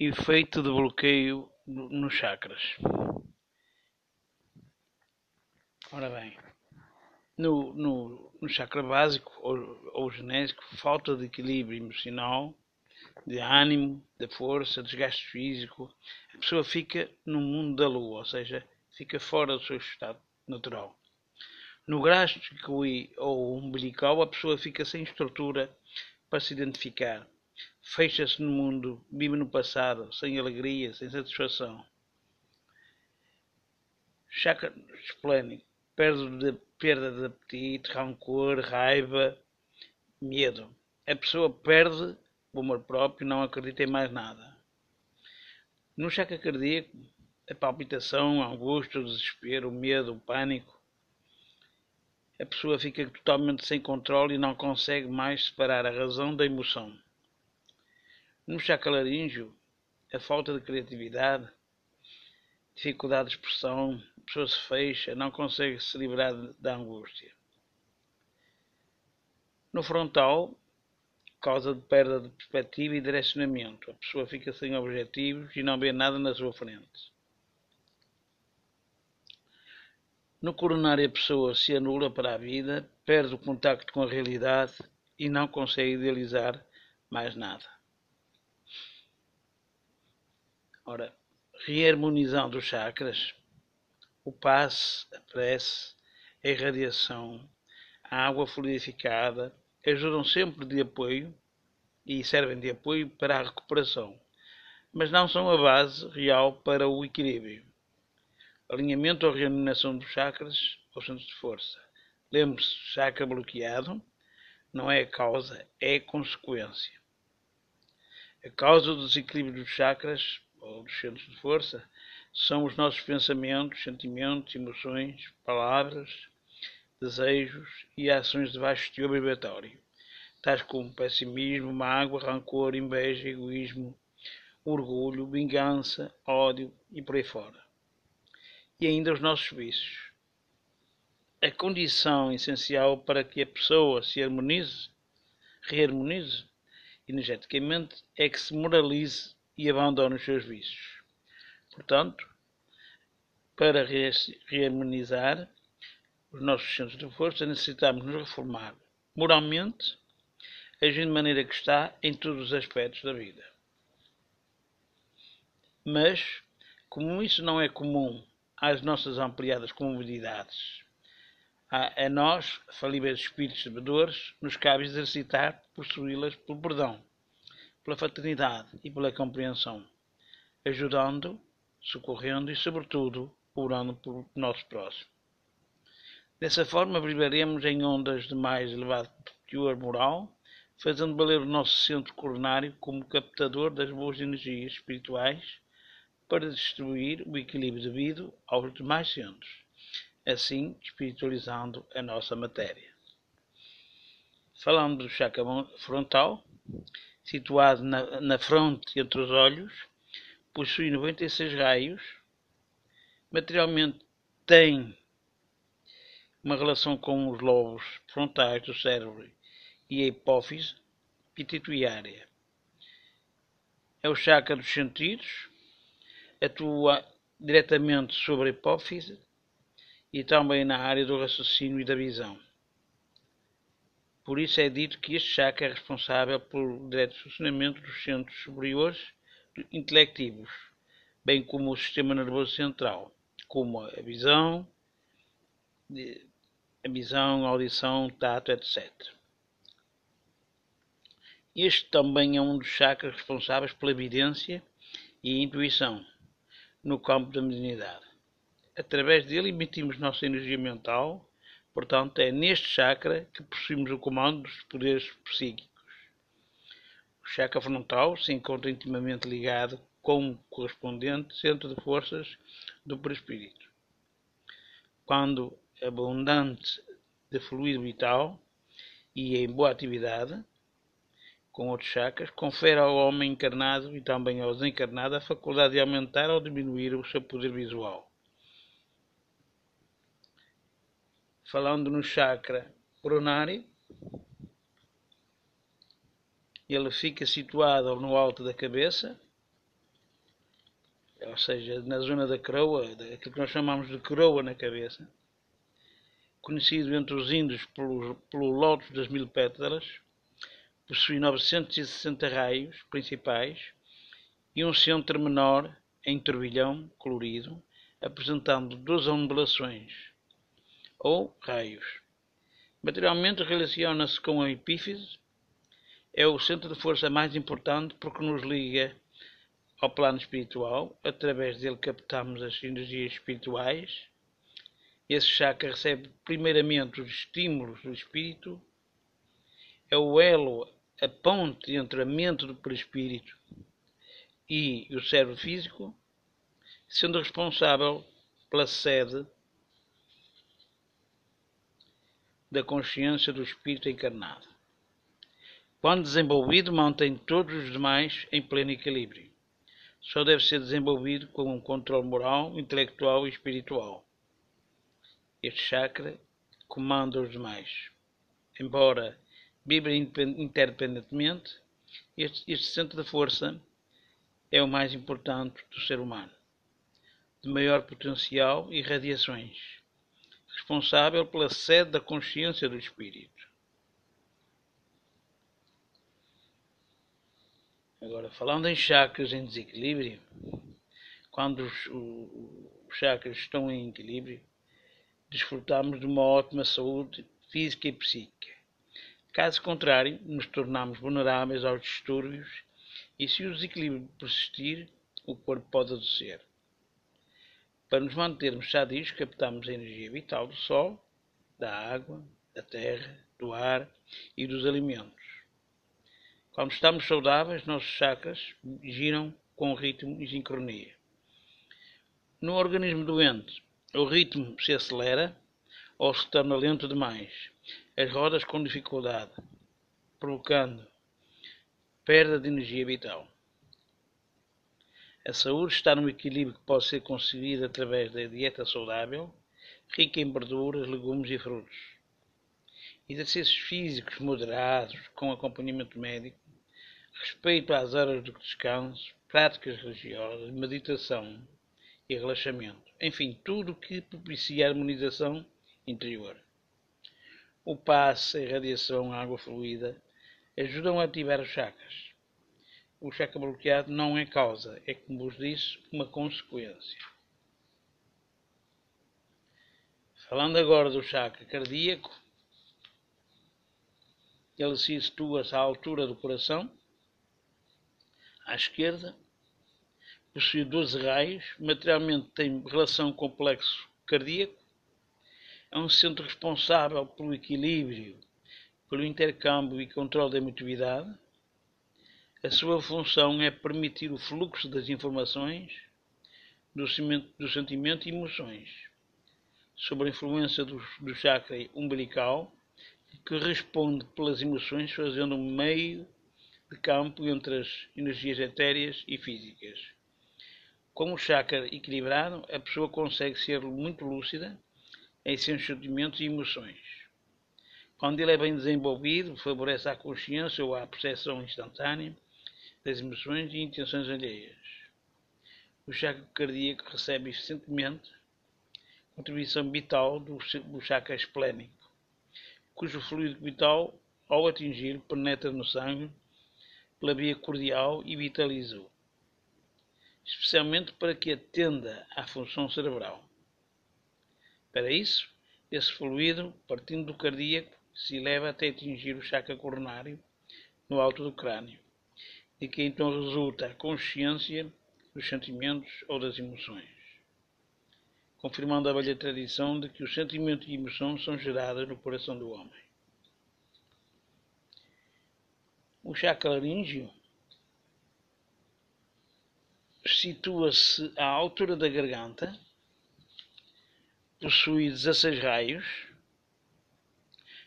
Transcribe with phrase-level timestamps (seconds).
[0.00, 2.76] Efeito de bloqueio nos chakras.
[5.90, 6.38] Ora bem,
[7.36, 12.54] no, no, no chakra básico ou, ou genésico, falta de equilíbrio emocional,
[13.26, 15.92] de ânimo, de força, desgaste físico,
[16.32, 18.64] a pessoa fica no mundo da lua, ou seja,
[18.96, 20.96] fica fora do seu estado natural.
[21.88, 22.84] No gástrico
[23.16, 25.76] ou umbilical, a pessoa fica sem estrutura
[26.30, 27.26] para se identificar
[27.82, 31.84] fecha-se no mundo, vive no passado, sem alegria, sem satisfação.
[34.28, 34.72] Chakra
[35.04, 35.64] esplênico,
[35.96, 36.52] perda
[37.10, 39.36] de, apetite, rancor, raiva,
[40.20, 40.74] medo.
[41.06, 42.16] A pessoa perde
[42.52, 44.56] o amor próprio, não acredita em mais nada.
[45.96, 46.96] No chakra cardíaco,
[47.50, 50.78] a palpitação, a angústia, o desespero, o medo, o pânico.
[52.40, 56.96] A pessoa fica totalmente sem controle e não consegue mais separar a razão da emoção.
[58.48, 59.54] No chacalaríngeo,
[60.10, 61.46] a falta de criatividade,
[62.74, 67.30] dificuldade de expressão, a pessoa se fecha, não consegue se livrar da angústia.
[69.70, 70.58] No frontal,
[71.42, 73.90] causa de perda de perspectiva e direcionamento.
[73.90, 77.12] A pessoa fica sem objetivos e não vê nada na sua frente.
[80.40, 84.72] No coronário, a pessoa se anula para a vida, perde o contacto com a realidade
[85.18, 86.64] e não consegue idealizar
[87.10, 87.77] mais nada.
[90.90, 91.14] Ora,
[91.66, 93.34] reharmonizando os chakras,
[94.24, 95.94] o passe, a prece,
[96.42, 97.46] a irradiação,
[98.02, 99.54] a água fluidificada
[99.86, 101.34] ajudam sempre de apoio
[102.06, 104.18] e servem de apoio para a recuperação,
[104.90, 107.66] mas não são a base real para o equilíbrio.
[108.70, 111.78] Alinhamento ou reanimação dos chakras ou centros de força.
[112.32, 114.02] Lembre-se, chakra bloqueado
[114.72, 116.98] não é a causa, é a consequência.
[118.42, 121.82] A causa do desequilíbrio dos chakras ou centros de força,
[122.32, 126.28] são os nossos pensamentos, sentimentos, emoções, palavras,
[127.00, 129.78] desejos e ações de baixo teor vibratório,
[130.42, 133.96] tais como pessimismo, mágoa, rancor, inveja, egoísmo,
[134.64, 137.60] orgulho, vingança, ódio e por aí fora.
[138.80, 140.08] E ainda os nossos vícios.
[141.40, 144.90] A condição essencial para que a pessoa se harmonize,
[145.62, 146.44] reharmonize
[147.08, 151.02] energeticamente, é que se moralize e abandona os seus vícios.
[151.74, 152.24] Portanto,
[153.56, 155.50] para reharmonizar
[156.30, 158.76] os nossos centros de força, necessitamos nos reformar
[159.16, 159.98] moralmente,
[160.80, 163.44] agindo de maneira que está em todos os aspectos da vida.
[165.84, 166.40] Mas,
[166.88, 168.24] como isso não é comum
[168.56, 170.84] às nossas ampliadas comunidades,
[171.68, 177.07] a, a nós, falíveis espíritos sabedores, nos cabe exercitar possuí-las por perdão
[177.88, 179.82] pela fraternidade e pela compreensão,
[180.62, 181.40] ajudando,
[181.80, 185.10] socorrendo e, sobretudo, orando por nosso próximo.
[186.38, 189.08] Dessa forma, viveremos em ondas de mais elevado
[189.48, 190.30] teor moral,
[190.76, 195.42] fazendo valer o nosso centro coronário como captador das boas energias espirituais
[196.28, 199.64] para distribuir o equilíbrio devido aos demais centros,
[200.26, 202.92] assim espiritualizando a nossa matéria.
[204.62, 205.42] Falando do chakra
[205.78, 206.44] frontal,
[207.28, 209.72] situado na, na fronte entre os olhos,
[210.54, 212.02] possui 96 raios,
[213.30, 213.98] materialmente
[214.46, 214.96] tem
[216.42, 219.30] uma relação com os lobos frontais do cérebro
[219.90, 220.74] e a hipófise
[221.34, 222.26] pituitária.
[224.02, 225.50] É o chakra dos sentidos,
[226.40, 227.04] atua
[227.38, 229.18] diretamente sobre a hipófise
[230.10, 232.47] e também na área do raciocínio e da visão.
[234.28, 238.98] Por isso é dito que este chakra é responsável pelo direto funcionamento dos centros superiores
[239.72, 240.50] intelectivos,
[241.24, 243.10] bem como o sistema nervoso central,
[243.46, 244.68] como a visão,
[246.84, 248.92] a visão, audição, tato, etc.
[251.56, 254.62] Este também é um dos chakras responsáveis pela evidência
[255.24, 256.04] e intuição
[256.84, 258.04] no campo da mediunidade.
[258.76, 261.26] Através dele emitimos nossa energia mental
[261.74, 265.68] Portanto, é neste chakra que possuímos o comando dos poderes psíquicos.
[267.22, 272.36] O chakra frontal se encontra intimamente ligado com o correspondente centro de forças
[272.84, 273.68] do perispírito.
[275.04, 276.82] Quando abundante
[277.30, 278.40] de fluido vital
[279.14, 280.42] e em boa atividade,
[281.52, 286.30] com outros chakras, confere ao homem encarnado e também ao desencarnado a faculdade de aumentar
[286.30, 288.07] ou diminuir o seu poder visual.
[291.50, 293.64] Falando no chakra coronário,
[296.68, 299.18] ele fica situado no alto da cabeça,
[301.22, 305.08] ou seja, na zona da coroa, aquilo que nós chamamos de coroa na cabeça,
[306.42, 310.00] conhecido entre os índios pelo, pelo lótus das mil pétalas,
[310.86, 313.72] possui 960 raios principais
[314.54, 315.74] e um centro menor
[316.04, 317.62] em turbilhão colorido,
[318.02, 320.07] apresentando duas ondulações,
[320.98, 322.00] ou raios.
[322.82, 325.18] Materialmente relaciona-se com a epífise,
[326.14, 328.96] é o centro de força mais importante porque nos liga
[329.80, 334.08] ao plano espiritual, através dele captamos as energias espirituais.
[335.08, 338.60] Esse chakra recebe primeiramente os estímulos do espírito,
[339.90, 340.68] é o elo,
[341.00, 343.38] a ponte entre a mente do perispírito
[344.48, 345.94] e o cérebro físico,
[346.88, 348.04] sendo responsável
[348.50, 349.26] pela sede
[352.50, 354.46] da consciência do espírito encarnado.
[355.80, 359.28] Quando desenvolvido, mantém todos os demais em pleno equilíbrio
[360.00, 364.06] só deve ser desenvolvido com um controle moral, intelectual e espiritual.
[365.42, 366.18] Este chakra
[366.66, 367.90] comanda os demais.
[368.58, 369.18] Embora
[369.64, 371.54] vibrem interdependentemente,
[372.16, 373.60] este, este centro de força
[374.50, 376.32] é o mais importante do ser humano,
[377.42, 379.77] de maior potencial e radiações,
[380.58, 383.46] responsável pela sede da consciência do espírito.
[388.02, 390.20] Agora, falando em chakras em desequilíbrio,
[391.30, 394.40] quando os, os chakras estão em equilíbrio,
[395.30, 398.48] desfrutamos de uma ótima saúde física e psíquica.
[399.32, 402.64] Caso contrário, nos tornamos vulneráveis aos distúrbios
[403.18, 404.88] e, se o desequilíbrio persistir,
[405.24, 406.47] o corpo pode adoecer.
[407.88, 411.02] Para nos mantermos sadios, captamos a energia vital do sol,
[411.58, 412.22] da água,
[412.54, 413.88] da terra, do ar
[414.36, 415.24] e dos alimentos.
[416.52, 420.94] Quando estamos saudáveis, nossos chakras giram com ritmo e sincronia.
[422.42, 423.62] No organismo doente,
[423.94, 425.34] o ritmo se acelera
[425.96, 427.50] ou se torna lento demais,
[427.96, 429.32] as rodas com dificuldade,
[430.20, 430.86] provocando
[432.04, 433.26] perda de energia vital.
[435.28, 439.30] A saúde está no equilíbrio que pode ser conseguido através da dieta saudável,
[439.94, 441.76] rica em verduras, legumes e frutos.
[443.06, 446.38] Exercícios físicos moderados, com acompanhamento médico,
[447.20, 451.46] respeito às horas de descanso, práticas religiosas, meditação
[452.08, 452.90] e relaxamento.
[452.98, 455.44] Enfim, tudo que propicia a harmonização
[455.86, 456.38] interior.
[457.66, 460.02] O passe, a radiação, a água fluida
[460.58, 462.07] ajudam a ativar os chakras.
[463.00, 466.98] O chakra bloqueado não é causa, é, como vos disse, uma consequência.
[470.28, 472.10] Falando agora do chakra cardíaco,
[474.58, 476.70] ele se situa-se à altura do coração
[478.48, 479.14] à esquerda,
[480.32, 484.56] possui 12 raios, materialmente tem relação com o plexo cardíaco,
[485.70, 488.18] é um centro responsável pelo equilíbrio,
[488.88, 491.14] pelo intercâmbio e controle da emotividade.
[492.44, 495.72] A sua função é permitir o fluxo das informações,
[496.72, 496.84] do,
[497.36, 498.68] do sentimento e emoções,
[499.74, 502.52] sob a influência do, do chakra umbilical,
[503.26, 506.06] que responde pelas emoções, fazendo um meio
[506.70, 509.76] de campo entre as energias etéreas e físicas.
[510.94, 514.56] Com o chakra equilibrado, a pessoa consegue ser muito lúcida
[515.24, 516.78] em seus sentimentos e emoções.
[517.96, 522.16] Quando ele é bem desenvolvido, favorece a consciência ou a percepção instantânea
[522.84, 524.56] das emoções e intenções alheias.
[525.86, 528.10] O chakra cardíaco recebe eficientemente
[529.16, 531.90] contribuição vital do, do chakra esplénico,
[532.74, 536.10] cujo fluido vital, ao atingir, penetra no sangue
[537.00, 538.90] pela via cordial e vitalizou,
[540.24, 543.24] especialmente para que atenda à função cerebral.
[544.70, 545.28] Para isso,
[545.70, 550.22] esse fluido, partindo do cardíaco, se eleva até atingir o chakra coronário,
[550.88, 551.78] no alto do crânio,
[552.60, 554.72] e que então resulta a consciência
[555.14, 556.88] dos sentimentos ou das emoções,
[558.38, 562.50] confirmando a velha tradição de que os sentimentos e emoções são gerados no coração do
[562.50, 562.82] homem.
[566.02, 567.10] O chakra laríngeo
[570.06, 572.58] situa-se à altura da garganta,
[574.40, 575.84] possui 16 raios,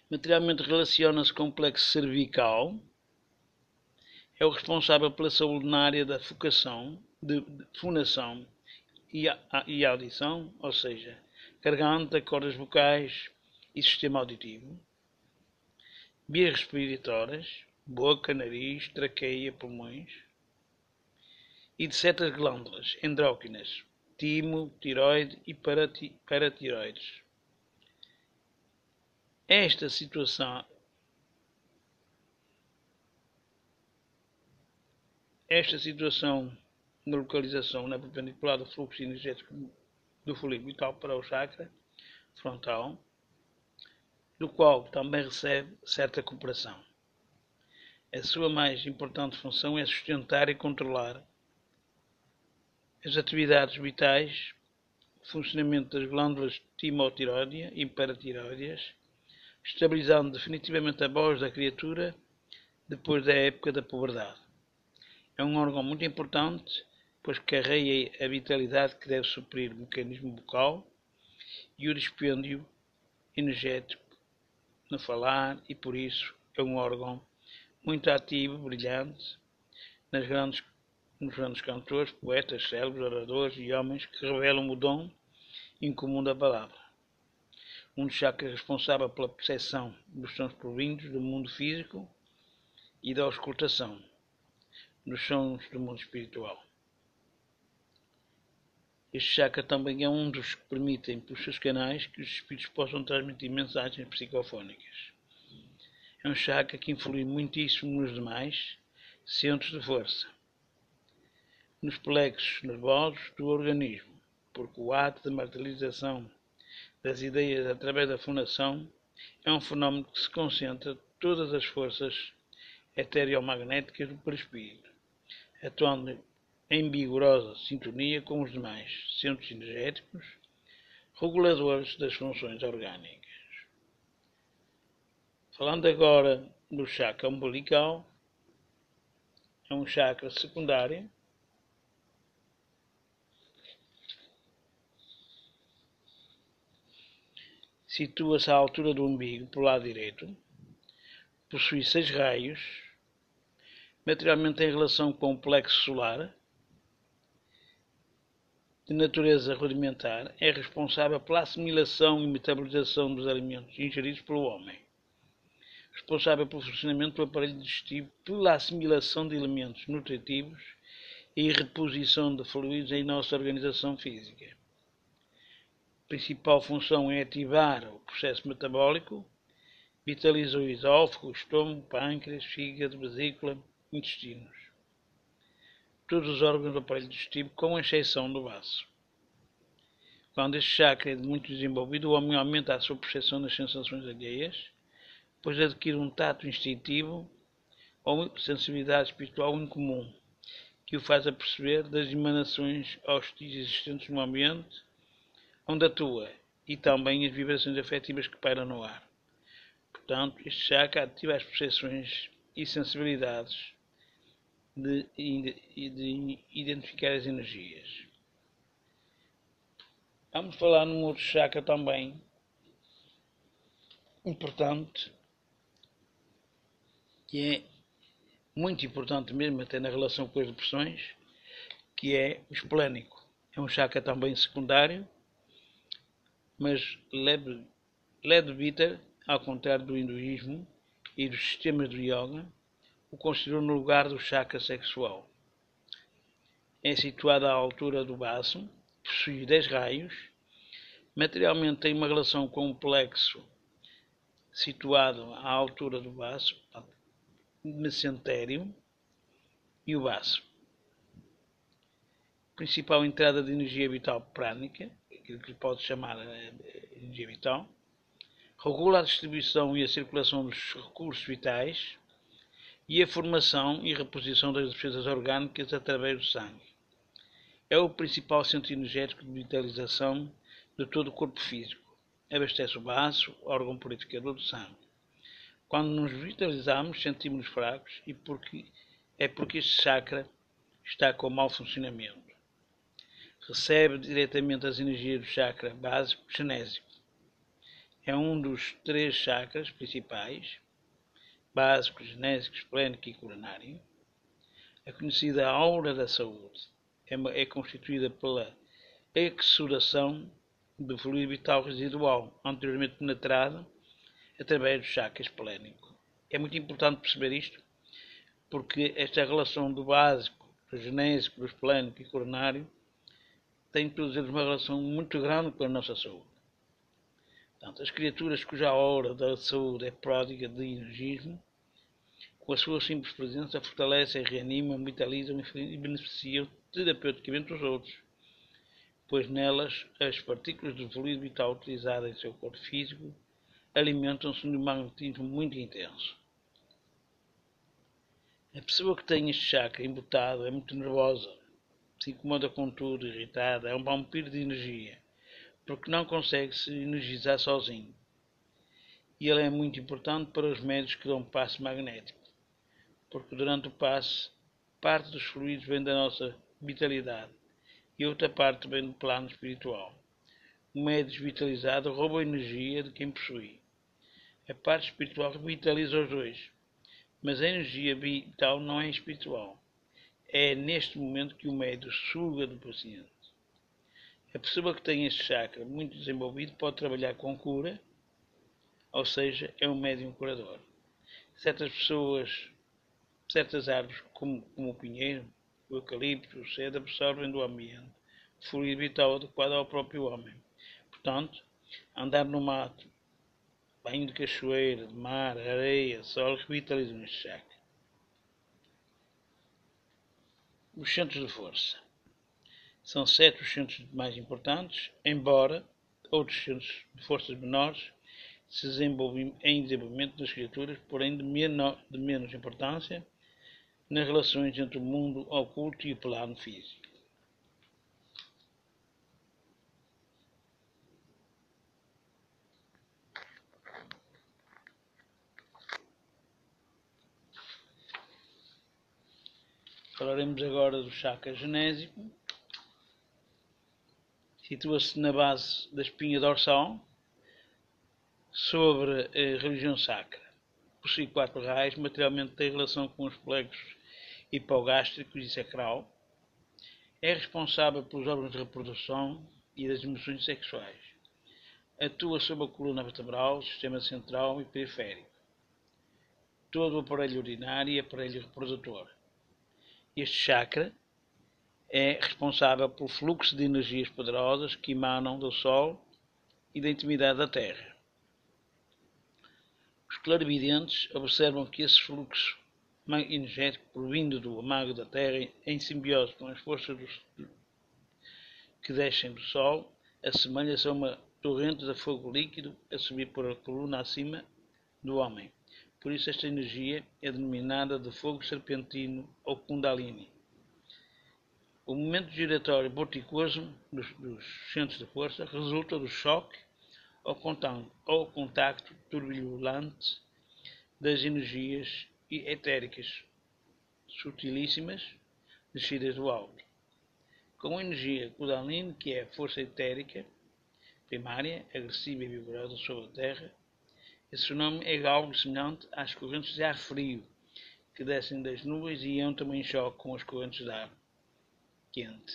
[0.09, 2.79] materialmente relaciona-se com o plexo cervical,
[4.41, 7.63] é o responsável pela saúde na área da focação, de, de
[9.13, 11.15] e, a, e audição, ou seja,
[11.61, 13.29] garganta, cordas vocais
[13.75, 14.79] e sistema auditivo,
[16.27, 17.47] vias respiratórias,
[17.85, 20.11] boca, nariz, traqueia, pulmões.
[21.77, 23.83] e de certas glândulas endócrinas,
[24.17, 27.21] timo, tiroide e paratiroides.
[29.47, 30.65] Esta situação
[35.53, 36.49] esta situação
[37.05, 39.53] na localização na perpendicular do fluxo energético
[40.25, 41.69] do fluido vital para o chakra
[42.41, 42.97] frontal,
[44.39, 46.81] do qual também recebe certa cooperação.
[48.15, 51.21] A sua mais importante função é sustentar e controlar
[53.05, 54.53] as atividades vitais,
[55.25, 58.93] funcionamento das glândulas timotiroidea e paratiroideas,
[59.65, 62.15] estabilizando definitivamente a voz da criatura
[62.87, 64.50] depois da época da puberdade.
[65.41, 66.85] É um órgão muito importante,
[67.23, 70.85] pois carrega a vitalidade que deve suprir o mecanismo bucal
[71.79, 72.63] e o dispêndio
[73.35, 74.03] energético
[74.91, 77.19] no falar e por isso é um órgão
[77.83, 79.35] muito ativo, brilhante,
[80.11, 80.63] nas grandes,
[81.19, 85.09] nos grandes cantores, poetas, célebres, oradores e homens que revelam o dom
[85.81, 86.77] incomum da palavra.
[87.97, 92.07] Um dos chakras responsável pela percepção dos sons provindos do mundo físico
[93.01, 94.10] e da auscultação
[95.05, 96.63] dos sons do mundo espiritual.
[99.13, 103.03] Este chakra também é um dos que permitem, pelos seus canais, que os espíritos possam
[103.03, 105.11] transmitir mensagens psicofónicas.
[106.23, 108.77] É um chakra que influi muitíssimo nos demais
[109.25, 110.27] centros de força,
[111.81, 114.13] nos plexos nervosos do organismo,
[114.53, 116.29] porque o ato de materialização
[117.03, 118.87] das ideias através da fundação
[119.43, 122.31] é um fenómeno que se concentra todas as forças
[122.95, 124.90] etereomagnéticas do perispírito,
[125.61, 126.17] atuando
[126.69, 128.89] em vigorosa sintonia com os demais
[129.19, 130.25] centros energéticos,
[131.19, 133.29] reguladores das funções orgânicas.
[135.57, 138.09] Falando agora do chakra umbilical,
[139.69, 141.09] é um chakra secundário.
[147.85, 150.35] Situa-se à altura do umbigo, pelo lado direito.
[151.49, 152.59] Possui seis raios,
[154.05, 156.33] materialmente em relação com o plexo solar.
[158.87, 164.81] De natureza rudimentar, é responsável pela assimilação e metabolização dos alimentos ingeridos pelo homem
[165.91, 170.61] responsável pelo funcionamento do aparelho digestivo, pela assimilação de elementos nutritivos
[171.35, 174.45] e reposição de fluidos em nossa organização física.
[176.05, 179.25] A principal função é ativar o processo metabólico,
[180.05, 183.57] vitaliza o esófago, o estômago, pâncreas, fígado, vesícula,
[183.93, 184.55] intestinos.
[186.07, 188.87] Todos os órgãos do aparelho digestivo, com exceção do baço.
[190.33, 194.69] Quando este chakra é muito desenvolvido, o homem aumenta a sua percepção das sensações alheias,
[195.41, 197.29] pois adquire um tato instintivo
[198.03, 200.09] ou sensibilidade espiritual incomum,
[200.85, 204.83] que o faz aperceber das emanações hostis existentes no ambiente
[205.67, 206.31] onde atua
[206.67, 209.03] e também as vibrações afetivas que pairam no ar.
[209.91, 213.73] Portanto, este chakra ativa as percepções e sensibilidades
[214.75, 218.07] de, de, de identificar as energias.
[220.33, 222.21] Vamos falar num outro chakra também
[224.25, 225.11] importante,
[227.27, 227.63] que é
[228.55, 231.15] muito importante mesmo, até na relação com as depressões,
[231.95, 233.21] que é o esplênico.
[233.55, 235.07] É um chakra também secundário,
[236.57, 236.97] mas
[238.23, 240.65] Ledvita, ao contrário do hinduísmo
[241.17, 242.45] e dos sistemas do yoga,
[243.11, 245.29] o considerou no lugar do chakra sexual.
[246.81, 248.67] É situado à altura do baço,
[249.03, 250.29] possui 10 raios,
[251.13, 253.45] materialmente tem uma relação com o plexo
[254.51, 256.55] situado à altura do baço,
[257.63, 258.73] mesentério
[259.85, 260.41] e o baço.
[262.55, 266.53] Principal entrada de energia vital prânica, aquilo que pode chamar eh,
[266.95, 267.67] energia vital,
[268.63, 271.97] regula a distribuição e a circulação dos recursos vitais
[272.87, 276.61] e a formação e reposição das defesas orgânicas através do sangue.
[277.69, 280.31] É o principal centro energético de vitalização
[280.77, 281.81] de todo o corpo físico.
[282.31, 284.75] Abastece o baço, órgão purificador do sangue.
[285.67, 288.65] Quando nos vitalizamos, sentimos-nos fracos e porque,
[289.17, 290.27] é porque este chakra
[290.83, 292.19] está com mau funcionamento.
[293.47, 296.85] Recebe diretamente as energias do chakra básico genésico.
[298.05, 300.59] É um dos três chakras principais,
[301.53, 303.79] básico, genésico, esplênico e coronário.
[304.85, 306.67] A conhecida aura da saúde
[307.07, 308.55] é, é constituída pela
[309.13, 310.31] exudação
[310.79, 313.65] do fluido vital residual anteriormente penetrado
[314.39, 315.93] através do chakra esplênico.
[316.29, 317.61] É muito importante perceber isto,
[318.49, 322.67] porque esta relação do básico, genésico, esplênico e coronário,
[323.71, 326.30] têm todos eles uma relação muito grande com a nossa saúde.
[327.61, 331.39] Portanto, as criaturas cuja hora da saúde é pródiga de energismo,
[332.39, 337.93] com a sua simples presença, fortalecem, reanimam, vitalizam e beneficiam terapeuticamente os outros,
[339.07, 343.13] pois nelas as partículas do fluido vital utilizadas em seu corpo físico
[343.75, 346.17] alimentam-se de um magnetismo muito intenso.
[348.55, 351.31] A pessoa que tem este chakra embotado é muito nervosa,
[351.99, 354.99] se incomoda com tudo, irritada, é um vampiro de energia,
[355.65, 357.93] porque não consegue se energizar sozinho.
[359.19, 362.19] E ele é muito importante para os médios que dão passe magnético,
[363.09, 364.29] porque durante o passe,
[364.79, 367.31] parte dos fluidos vem da nossa vitalidade
[367.97, 369.93] e outra parte vem do plano espiritual.
[370.73, 373.59] O médio desvitalizado rouba a energia de quem possui.
[374.49, 376.51] A parte espiritual revitaliza os dois
[377.21, 379.61] mas a energia vital não é espiritual.
[380.27, 383.09] É neste momento que o médium suga do paciente.
[384.33, 387.81] A pessoa que tem este chakra muito desenvolvido pode trabalhar com cura,
[388.91, 390.59] ou seja, é um médium curador.
[391.35, 392.49] Certas pessoas,
[393.29, 395.25] certas árvores, como, como o pinheiro,
[395.69, 397.91] o eucalipto, o cedro, absorvem do ambiente
[398.41, 400.33] fluido vital adequado ao próprio homem.
[400.89, 401.43] Portanto,
[401.95, 402.89] andar no mato
[403.83, 407.57] banho de cachoeira, de mar, areia, sol revitalizam este chakra.
[410.75, 411.77] Os centros de força.
[412.83, 415.63] São sete os centros mais importantes, embora
[416.11, 417.91] outros centros de forças menores
[418.49, 423.05] se desenvolvem em desenvolvimento das criaturas, porém de, menor, de menos importância
[423.89, 426.81] nas relações entre o mundo oculto e o plano físico.
[439.97, 442.20] Falaremos agora do chakra genésico.
[444.51, 446.77] Situa-se na base da espinha dorsal,
[448.33, 450.19] sobre a religião sacra.
[450.81, 453.77] Possui quatro raios, materialmente tem relação com os plexos
[454.29, 455.89] hipogástricos e sacral.
[457.01, 460.81] É responsável pelos órgãos de reprodução e das emoções sexuais.
[461.79, 465.09] Atua sobre a coluna vertebral, sistema central e periférico.
[466.51, 468.89] Todo o aparelho urinário e aparelho reprodutor
[469.95, 470.73] este chakra
[471.71, 475.81] é responsável pelo fluxo de energias poderosas que emanam do Sol
[476.53, 477.75] e da intimidade da Terra.
[479.89, 482.37] Os clarividentes observam que esse fluxo
[482.87, 487.29] energético provindo do amago da Terra em simbiose com as forças do,
[488.61, 489.71] que descem do Sol
[490.03, 494.25] assemelha-se a uma torrente de fogo líquido a subir por a coluna acima
[494.83, 495.31] do homem.
[495.79, 500.09] Por isso esta energia é denominada de fogo serpentino ou kundalini.
[501.63, 506.37] O momento giratório vorticoso dos, dos centros de força resulta do choque
[507.03, 510.01] ou contacto, ou contacto turbulente
[510.79, 513.05] das energias etéricas
[513.87, 514.95] sutilíssimas
[515.53, 516.43] descidas do alto.
[517.37, 520.03] Com a energia Kundalini, que é a força etérica
[520.89, 523.35] primária, agressiva e vigorosa sobre a Terra,
[524.11, 527.05] esse nome é algo semelhante às correntes de ar frio
[527.75, 530.80] que descem das nuvens e entram em choque com as correntes de ar
[531.71, 532.13] quente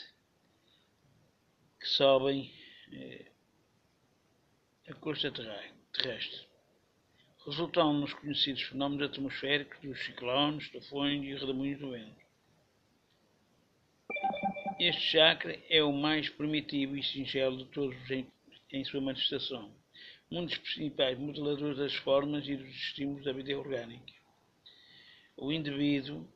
[1.80, 2.52] que sobem
[2.92, 3.30] eh,
[4.88, 6.46] a costa terrestre,
[7.44, 12.26] resultando nos conhecidos fenómenos atmosféricos dos ciclones, tufões e redemoinhos do vento.
[14.78, 18.30] Este chakra é o mais primitivo e singelo de todos em,
[18.72, 19.74] em sua manifestação
[20.30, 24.12] um dos principais modeladores das formas e dos estímulos da vida orgânica.
[25.36, 26.26] O indivíduo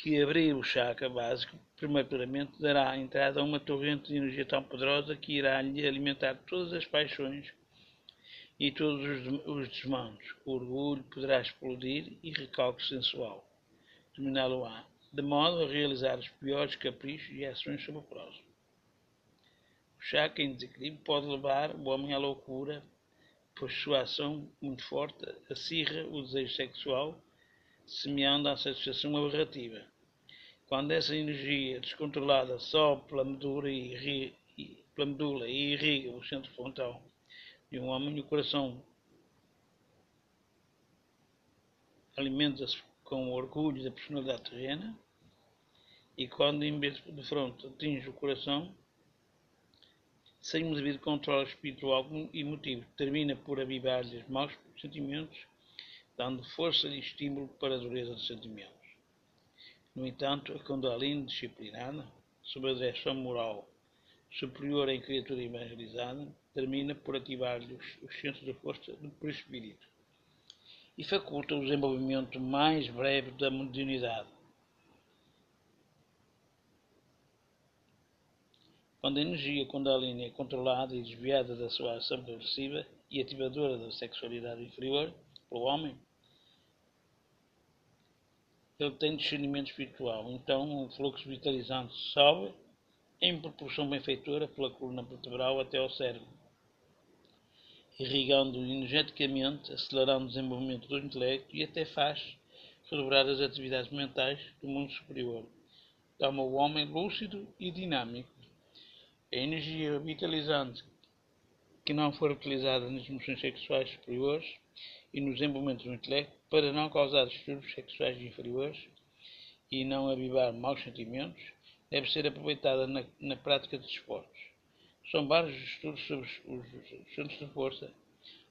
[0.00, 5.14] que abrir o chakra básico prematuramente dará entrada a uma torrente de energia tão poderosa
[5.14, 7.52] que irá lhe alimentar todas as paixões
[8.58, 9.04] e todos
[9.46, 10.34] os desmandos.
[10.46, 13.46] O orgulho poderá explodir e recalque sensual
[14.16, 18.48] dominá-lo-á, de modo a realizar os piores caprichos e ações sobre o próximo.
[19.98, 22.82] O chakra em desequilíbrio pode levar o homem à loucura,
[23.54, 27.22] pois sua ação muito forte acirra o desejo sexual,
[27.90, 29.84] semeando a satisfação aberrativa.
[30.68, 34.36] Quando essa energia descontrolada sobe pela medula e, irriga,
[34.94, 37.02] pela medula e irriga o centro frontal
[37.70, 38.80] de um homem, o coração
[42.16, 44.96] alimenta-se com o orgulho da personalidade terrena
[46.16, 48.72] e quando em vez de fronte atinge o coração,
[50.40, 55.49] sem um devido controle espiritual e motivo, termina por avivar-lhe maus sentimentos,
[56.20, 58.74] dando força e estímulo para a dureza dos sentimentos.
[59.96, 62.06] No entanto, a Kundalini disciplinada,
[62.42, 63.66] sob a direção moral
[64.30, 69.88] superior em criatura evangelizada, termina por ativar-lhe os, os centros da força do espírito
[70.98, 74.28] e faculta o desenvolvimento mais breve da modernidade.
[79.00, 83.90] Quando a energia Kundalini é controlada e desviada da sua ação progressiva e ativadora da
[83.92, 85.10] sexualidade inferior
[85.48, 85.98] pelo homem,
[88.84, 90.30] ele tem discernimento espiritual.
[90.32, 92.52] Então, o fluxo vitalizante sobe
[93.20, 96.26] em proporção benfeitora pela coluna vertebral até ao cérebro,
[97.98, 102.18] irrigando energeticamente, acelerando o desenvolvimento do intelecto e até faz
[102.90, 105.44] redobrar as atividades mentais do mundo superior.
[106.18, 108.28] Toma o homem lúcido e dinâmico.
[109.32, 110.82] A energia vitalizante
[111.84, 114.46] que não for utilizada nas emoções sexuais superiores
[115.12, 118.78] e nos desenvolvimentos do intelecto para não causar distúrbios sexuais inferiores
[119.70, 121.42] e não avivar maus sentimentos,
[121.90, 124.40] deve ser aproveitada na, na prática de esportes.
[125.10, 127.92] São vários estudos sobre os, os centros de força.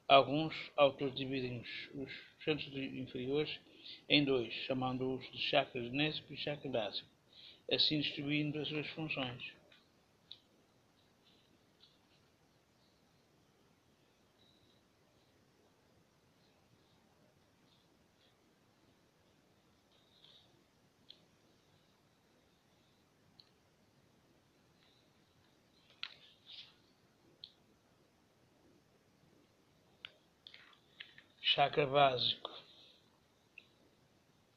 [0.08, 2.12] Alguns autores dividem os, os
[2.44, 3.60] centros inferiores
[4.10, 7.08] em dois, chamando-os de chakra genésico e chakra básico,
[7.72, 9.59] assim distribuindo as suas funções.
[31.60, 32.50] Chakra básico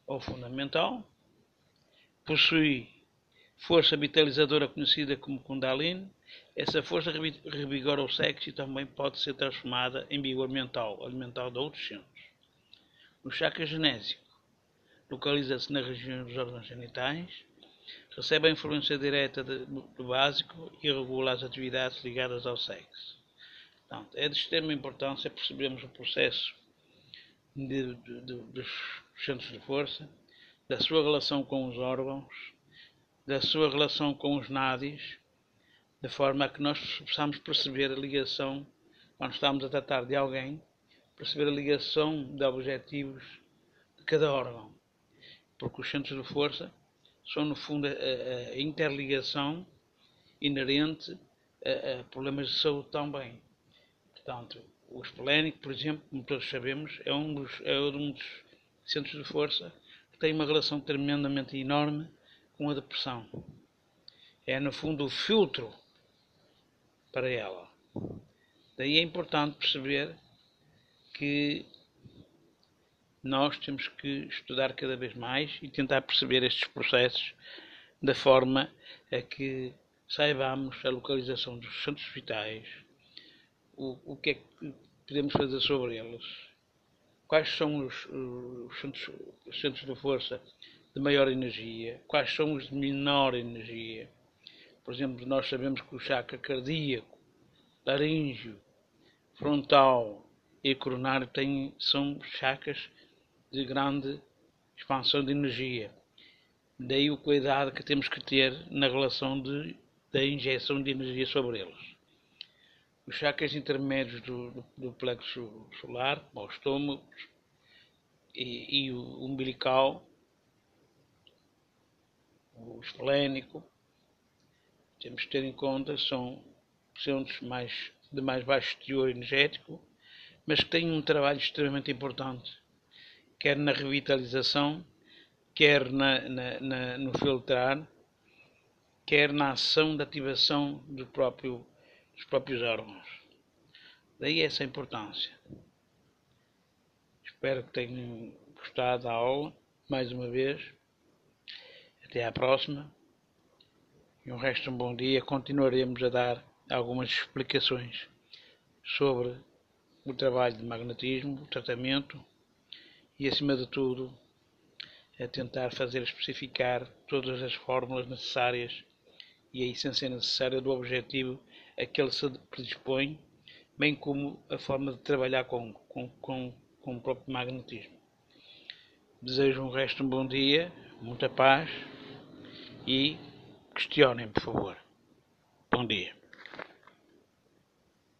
[0.06, 1.04] ou fundamental,
[2.24, 2.88] possui
[3.56, 6.08] força vitalizadora conhecida como Kundalini.
[6.54, 11.58] Essa força revigora o sexo e também pode ser transformada em vigor mental, alimentar de
[11.58, 12.24] outros centros.
[13.24, 14.22] O chakra genésico
[15.10, 17.28] localiza-se na região dos órgãos genitais,
[18.14, 23.18] recebe a influência direta do básico e regula as atividades ligadas ao sexo.
[23.88, 26.61] Portanto, é de extrema importância percebermos o processo
[27.54, 28.68] de, de, dos
[29.24, 30.08] centros de força,
[30.68, 32.52] da sua relação com os órgãos,
[33.26, 35.18] da sua relação com os nádis,
[36.00, 38.66] de forma a que nós possamos perceber a ligação,
[39.18, 40.60] quando estamos a tratar de alguém,
[41.16, 43.22] perceber a ligação de objetivos
[43.96, 44.74] de cada órgão.
[45.58, 46.74] Porque os centros de força
[47.32, 49.64] são, no fundo, a, a interligação
[50.40, 51.16] inerente
[51.64, 53.40] a, a problemas de saúde também.
[54.12, 54.60] Portanto,
[54.94, 58.42] o espolénico, por exemplo, como todos sabemos, é um dos, é um dos
[58.84, 59.72] centros de força
[60.12, 62.08] que tem uma relação tremendamente enorme
[62.56, 63.26] com a depressão.
[64.46, 65.72] É, no fundo, o filtro
[67.12, 67.68] para ela.
[68.76, 70.16] Daí é importante perceber
[71.14, 71.66] que
[73.22, 77.34] nós temos que estudar cada vez mais e tentar perceber estes processos
[78.02, 78.72] da forma
[79.12, 79.72] a que
[80.08, 82.66] saibamos a localização dos centros vitais,
[83.76, 84.74] o, o que é que
[85.06, 86.24] podemos fazer sobre eles?
[87.26, 89.10] Quais são os, os, centros,
[89.46, 90.40] os centros de força
[90.94, 92.00] de maior energia?
[92.06, 94.08] Quais são os de menor energia?
[94.84, 97.18] Por exemplo, nós sabemos que o chakra cardíaco,
[97.86, 98.60] laríngeo,
[99.34, 100.26] frontal
[100.62, 102.90] e coronário têm, são chakras
[103.50, 104.20] de grande
[104.76, 105.90] expansão de energia.
[106.78, 109.76] Daí o cuidado que temos que ter na relação de,
[110.12, 111.91] da injeção de energia sobre eles
[113.06, 117.02] os chakras intermédios do, do, do plexo solar, como o estômago
[118.34, 120.06] e, e, o umbilical,
[122.54, 123.62] o esplénico,
[125.00, 126.42] temos que ter em conta, são
[126.96, 127.72] centros mais,
[128.12, 129.80] de mais baixo teor energético,
[130.46, 132.56] mas que têm um trabalho extremamente importante,
[133.38, 134.84] quer na revitalização,
[135.54, 137.86] quer na, na, na, no filtrar,
[139.04, 141.66] quer na ação de ativação do próprio
[142.14, 143.06] dos próprios órgãos.
[144.18, 145.30] Daí essa importância.
[147.24, 149.52] Espero que tenham gostado da aula,
[149.88, 150.62] mais uma vez.
[152.04, 152.90] Até à próxima.
[154.24, 155.20] E um resto de um bom dia.
[155.20, 158.08] Continuaremos a dar algumas explicações
[158.84, 159.36] sobre
[160.04, 162.22] o trabalho de magnetismo, o tratamento
[163.18, 164.12] e, acima de tudo,
[165.20, 168.84] a tentar fazer especificar todas as fórmulas necessárias
[169.52, 171.40] e a essência necessária do objetivo
[171.82, 173.18] a que ele se predispõe,
[173.76, 177.96] bem como a forma de trabalhar com, com, com, com o próprio magnetismo.
[179.20, 181.70] Desejo um resto um bom dia, muita paz
[182.86, 183.16] e
[183.74, 184.76] questionem, por favor.
[185.70, 186.21] Bom dia.